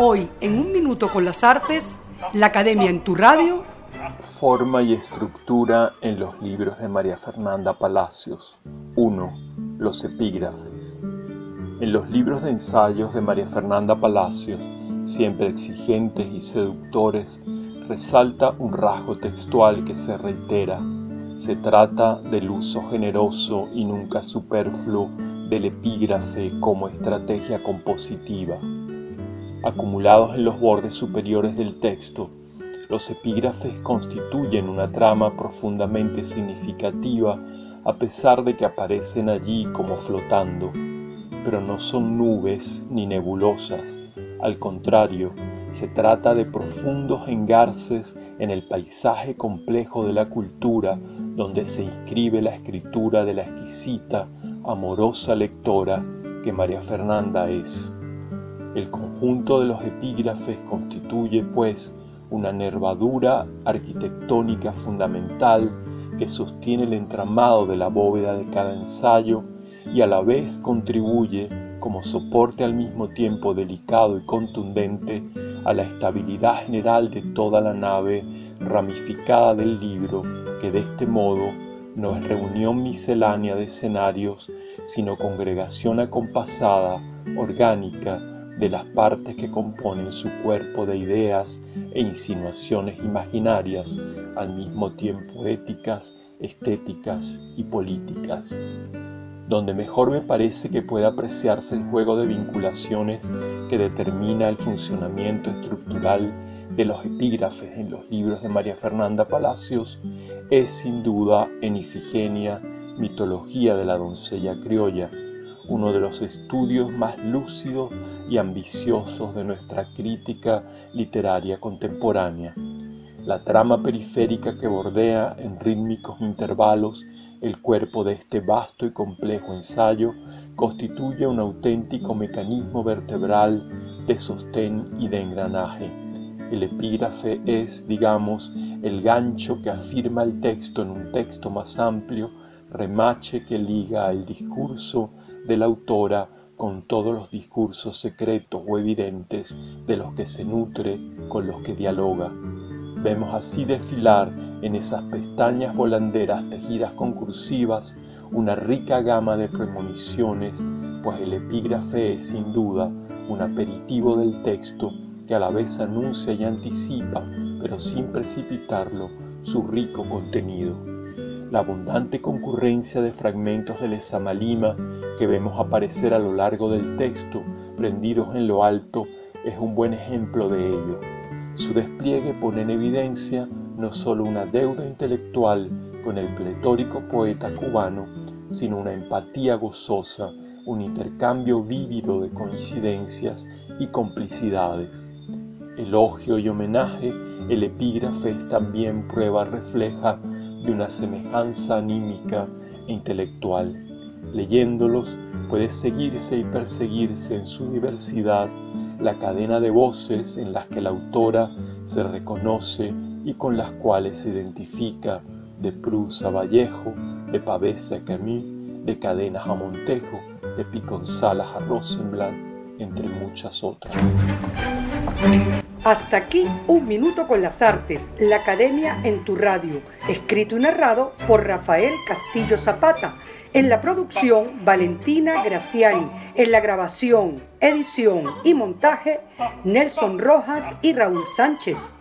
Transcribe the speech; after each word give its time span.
Hoy, 0.00 0.28
en 0.40 0.60
un 0.60 0.70
minuto 0.70 1.08
con 1.08 1.24
las 1.24 1.42
artes, 1.42 1.96
la 2.32 2.46
Academia 2.46 2.88
en 2.88 3.02
tu 3.02 3.16
radio. 3.16 3.64
Forma 4.38 4.80
y 4.80 4.92
estructura 4.92 5.94
en 6.02 6.20
los 6.20 6.40
libros 6.40 6.78
de 6.78 6.86
María 6.86 7.16
Fernanda 7.16 7.76
Palacios. 7.76 8.60
1. 8.94 9.76
Los 9.76 10.04
epígrafes. 10.04 11.00
En 11.02 11.92
los 11.92 12.08
libros 12.10 12.42
de 12.42 12.50
ensayos 12.50 13.12
de 13.12 13.20
María 13.20 13.48
Fernanda 13.48 13.96
Palacios, 13.96 14.60
siempre 15.04 15.48
exigentes 15.48 16.28
y 16.32 16.42
seductores, 16.42 17.42
resalta 17.88 18.54
un 18.56 18.74
rasgo 18.74 19.18
textual 19.18 19.84
que 19.84 19.96
se 19.96 20.16
reitera. 20.16 20.80
Se 21.38 21.56
trata 21.56 22.20
del 22.20 22.50
uso 22.50 22.88
generoso 22.88 23.66
y 23.74 23.84
nunca 23.84 24.22
superfluo 24.22 25.10
del 25.50 25.64
epígrafe 25.64 26.52
como 26.60 26.86
estrategia 26.86 27.60
compositiva. 27.64 28.60
Acumulados 29.64 30.36
en 30.36 30.44
los 30.44 30.60
bordes 30.60 30.94
superiores 30.94 31.56
del 31.56 31.80
texto, 31.80 32.30
los 32.88 33.10
epígrafes 33.10 33.72
constituyen 33.82 34.68
una 34.68 34.90
trama 34.90 35.36
profundamente 35.36 36.22
significativa 36.22 37.38
a 37.84 37.92
pesar 37.94 38.44
de 38.44 38.56
que 38.56 38.64
aparecen 38.64 39.28
allí 39.28 39.66
como 39.72 39.96
flotando, 39.96 40.70
pero 41.44 41.60
no 41.60 41.78
son 41.78 42.16
nubes 42.16 42.82
ni 42.90 43.06
nebulosas, 43.06 43.98
al 44.40 44.60
contrario, 44.60 45.32
se 45.70 45.88
trata 45.88 46.34
de 46.34 46.44
profundos 46.44 47.26
engarces 47.26 48.16
en 48.38 48.50
el 48.50 48.62
paisaje 48.68 49.36
complejo 49.36 50.06
de 50.06 50.12
la 50.12 50.28
cultura 50.28 50.98
donde 51.34 51.66
se 51.66 51.82
inscribe 51.82 52.40
la 52.40 52.54
escritura 52.54 53.24
de 53.24 53.34
la 53.34 53.42
exquisita 53.42 54.28
amorosa 54.64 55.34
lectora 55.34 56.04
que 56.44 56.52
María 56.52 56.80
Fernanda 56.80 57.50
es. 57.50 57.92
El 58.78 58.90
conjunto 58.90 59.58
de 59.58 59.66
los 59.66 59.82
epígrafes 59.82 60.56
constituye, 60.70 61.42
pues, 61.42 61.96
una 62.30 62.52
nervadura 62.52 63.44
arquitectónica 63.64 64.72
fundamental 64.72 65.68
que 66.16 66.28
sostiene 66.28 66.84
el 66.84 66.92
entramado 66.92 67.66
de 67.66 67.76
la 67.76 67.88
bóveda 67.88 68.36
de 68.36 68.48
cada 68.50 68.72
ensayo 68.72 69.42
y 69.92 70.00
a 70.02 70.06
la 70.06 70.20
vez 70.20 70.60
contribuye, 70.60 71.48
como 71.80 72.04
soporte 72.04 72.62
al 72.62 72.72
mismo 72.72 73.08
tiempo 73.08 73.52
delicado 73.52 74.16
y 74.16 74.24
contundente, 74.24 75.24
a 75.64 75.72
la 75.72 75.82
estabilidad 75.82 76.64
general 76.64 77.10
de 77.10 77.22
toda 77.22 77.60
la 77.60 77.74
nave 77.74 78.22
ramificada 78.60 79.56
del 79.56 79.80
libro, 79.80 80.22
que 80.60 80.70
de 80.70 80.78
este 80.78 81.04
modo 81.04 81.50
no 81.96 82.14
es 82.14 82.28
reunión 82.28 82.84
miscelánea 82.84 83.56
de 83.56 83.64
escenarios, 83.64 84.52
sino 84.86 85.16
congregación 85.16 85.98
acompasada, 85.98 87.02
orgánica, 87.36 88.20
de 88.58 88.68
las 88.68 88.84
partes 88.86 89.36
que 89.36 89.50
componen 89.50 90.10
su 90.10 90.28
cuerpo 90.42 90.84
de 90.84 90.96
ideas 90.96 91.60
e 91.92 92.00
insinuaciones 92.00 92.98
imaginarias, 92.98 93.98
al 94.36 94.54
mismo 94.54 94.92
tiempo 94.92 95.46
éticas, 95.46 96.16
estéticas 96.40 97.40
y 97.56 97.64
políticas. 97.64 98.58
Donde 99.48 99.74
mejor 99.74 100.10
me 100.10 100.20
parece 100.20 100.68
que 100.68 100.82
puede 100.82 101.06
apreciarse 101.06 101.76
el 101.76 101.84
juego 101.84 102.18
de 102.18 102.26
vinculaciones 102.26 103.20
que 103.70 103.78
determina 103.78 104.48
el 104.48 104.56
funcionamiento 104.56 105.50
estructural 105.50 106.32
de 106.76 106.84
los 106.84 107.04
epígrafes 107.04 107.78
en 107.78 107.90
los 107.90 108.08
libros 108.10 108.42
de 108.42 108.48
María 108.48 108.76
Fernanda 108.76 109.26
Palacios 109.26 109.98
es 110.50 110.70
sin 110.70 111.02
duda 111.02 111.48
en 111.62 111.76
Ifigenia, 111.76 112.60
mitología 112.98 113.76
de 113.76 113.84
la 113.84 113.96
doncella 113.96 114.58
criolla, 114.60 115.10
uno 115.68 115.92
de 115.92 116.00
los 116.00 116.22
estudios 116.22 116.90
más 116.90 117.18
lúcidos 117.18 117.90
y 118.28 118.38
ambiciosos 118.38 119.34
de 119.34 119.44
nuestra 119.44 119.86
crítica 119.94 120.64
literaria 120.94 121.60
contemporánea. 121.60 122.54
La 123.24 123.44
trama 123.44 123.82
periférica 123.82 124.58
que 124.58 124.66
bordea 124.66 125.36
en 125.38 125.60
rítmicos 125.60 126.20
intervalos 126.20 127.04
el 127.40 127.60
cuerpo 127.60 128.02
de 128.02 128.14
este 128.14 128.40
vasto 128.40 128.86
y 128.86 128.92
complejo 128.92 129.54
ensayo 129.54 130.12
constituye 130.56 131.26
un 131.26 131.38
auténtico 131.38 132.14
mecanismo 132.14 132.82
vertebral 132.82 134.06
de 134.06 134.18
sostén 134.18 134.96
y 134.98 135.08
de 135.08 135.20
engranaje 135.20 136.08
el 136.50 136.62
epígrafe 136.62 137.40
es, 137.44 137.86
digamos, 137.86 138.50
el 138.82 139.02
gancho 139.02 139.60
que 139.60 139.68
afirma 139.68 140.22
el 140.22 140.40
texto 140.40 140.80
en 140.80 140.90
un 140.90 141.12
texto 141.12 141.50
más 141.50 141.78
amplio, 141.78 142.30
remache 142.70 143.44
que 143.44 143.58
liga 143.58 144.10
el 144.10 144.24
discurso 144.24 145.10
de 145.46 145.56
la 145.56 145.66
autora 145.66 146.28
con 146.56 146.82
todos 146.82 147.14
los 147.14 147.30
discursos 147.30 147.98
secretos 147.98 148.62
o 148.66 148.78
evidentes 148.78 149.56
de 149.86 149.96
los 149.96 150.12
que 150.14 150.26
se 150.26 150.44
nutre, 150.44 150.98
con 151.28 151.46
los 151.46 151.62
que 151.62 151.74
dialoga. 151.74 152.32
Vemos 153.02 153.32
así 153.32 153.64
desfilar 153.64 154.32
en 154.62 154.74
esas 154.74 155.02
pestañas 155.02 155.74
volanderas 155.74 156.48
tejidas 156.50 156.92
con 156.92 157.12
cursivas 157.12 157.96
una 158.32 158.54
rica 158.54 159.00
gama 159.00 159.36
de 159.36 159.48
premoniciones, 159.48 160.62
pues 161.02 161.20
el 161.20 161.32
epígrafe 161.32 162.14
es 162.14 162.28
sin 162.28 162.52
duda 162.52 162.90
un 163.28 163.40
aperitivo 163.40 164.16
del 164.16 164.42
texto 164.42 164.92
que 165.26 165.34
a 165.34 165.38
la 165.38 165.50
vez 165.50 165.78
anuncia 165.78 166.32
y 166.32 166.44
anticipa, 166.44 167.24
pero 167.60 167.78
sin 167.78 168.06
precipitarlo, 168.06 169.10
su 169.42 169.62
rico 169.62 170.06
contenido. 170.08 170.97
La 171.50 171.60
abundante 171.60 172.20
concurrencia 172.20 173.00
de 173.00 173.12
fragmentos 173.12 173.80
del 173.80 173.94
Esamalima 173.94 174.76
que 175.18 175.26
vemos 175.26 175.58
aparecer 175.58 176.12
a 176.12 176.18
lo 176.18 176.34
largo 176.34 176.70
del 176.70 176.96
texto, 176.96 177.42
prendidos 177.76 178.34
en 178.36 178.46
lo 178.46 178.64
alto, 178.64 179.06
es 179.44 179.56
un 179.58 179.74
buen 179.74 179.94
ejemplo 179.94 180.48
de 180.48 180.68
ello. 180.68 181.00
Su 181.54 181.72
despliegue 181.72 182.34
pone 182.34 182.62
en 182.62 182.70
evidencia 182.70 183.48
no 183.76 183.92
solo 183.92 184.24
una 184.24 184.44
deuda 184.44 184.84
intelectual 184.86 185.70
con 186.04 186.18
el 186.18 186.28
pletórico 186.34 187.00
poeta 187.08 187.54
cubano, 187.54 188.06
sino 188.50 188.78
una 188.78 188.92
empatía 188.92 189.54
gozosa, 189.54 190.30
un 190.66 190.82
intercambio 190.82 191.62
vívido 191.62 192.20
de 192.20 192.28
coincidencias 192.30 193.48
y 193.78 193.86
complicidades 193.86 195.08
elogio 195.78 196.38
y 196.38 196.48
homenaje, 196.48 197.14
el 197.48 197.62
epígrafe 197.62 198.32
es 198.32 198.48
también 198.48 199.06
prueba 199.06 199.44
refleja 199.44 200.18
de 200.64 200.72
una 200.72 200.88
semejanza 200.88 201.78
anímica 201.78 202.46
e 202.86 202.92
intelectual. 202.92 203.74
Leyéndolos 204.32 205.18
puede 205.48 205.70
seguirse 205.70 206.38
y 206.38 206.44
perseguirse 206.44 207.36
en 207.36 207.46
su 207.46 207.70
diversidad 207.70 208.48
la 209.00 209.18
cadena 209.18 209.60
de 209.60 209.70
voces 209.70 210.36
en 210.36 210.52
las 210.52 210.66
que 210.66 210.80
la 210.80 210.90
autora 210.90 211.50
se 211.84 212.02
reconoce 212.02 212.92
y 213.24 213.34
con 213.34 213.56
las 213.56 213.70
cuales 213.72 214.18
se 214.18 214.30
identifica 214.30 215.20
de 215.60 215.72
Proust 215.72 216.22
a 216.22 216.30
Vallejo, 216.30 216.94
de 217.30 217.40
Pavés 217.40 217.92
a 217.92 218.00
Camus, 218.04 218.44
de 218.84 218.98
Cadenas 218.98 219.46
a 219.46 219.54
Montejo, 219.54 220.20
de 220.56 220.64
Piconzalas 220.64 221.48
a 221.54 221.60
Rosenblatt, 221.60 222.34
entre 222.78 223.08
muchas 223.08 223.62
otras. 223.62 223.94
Hasta 225.88 226.18
aquí 226.18 226.46
Un 226.66 226.86
Minuto 226.86 227.26
con 227.26 227.40
las 227.40 227.62
Artes, 227.62 228.10
la 228.18 228.36
Academia 228.36 229.00
en 229.04 229.24
tu 229.24 229.36
radio, 229.36 229.80
escrito 230.06 230.58
y 230.58 230.60
narrado 230.60 231.14
por 231.26 231.46
Rafael 231.46 231.94
Castillo 232.06 232.58
Zapata. 232.58 233.16
En 233.54 233.70
la 233.70 233.80
producción, 233.80 234.66
Valentina 234.66 235.42
Graciani. 235.42 236.10
En 236.34 236.52
la 236.52 236.60
grabación, 236.60 237.42
edición 237.58 238.34
y 238.44 238.52
montaje, 238.52 239.20
Nelson 239.64 240.18
Rojas 240.18 240.74
y 240.82 240.92
Raúl 240.92 241.24
Sánchez. 241.34 241.94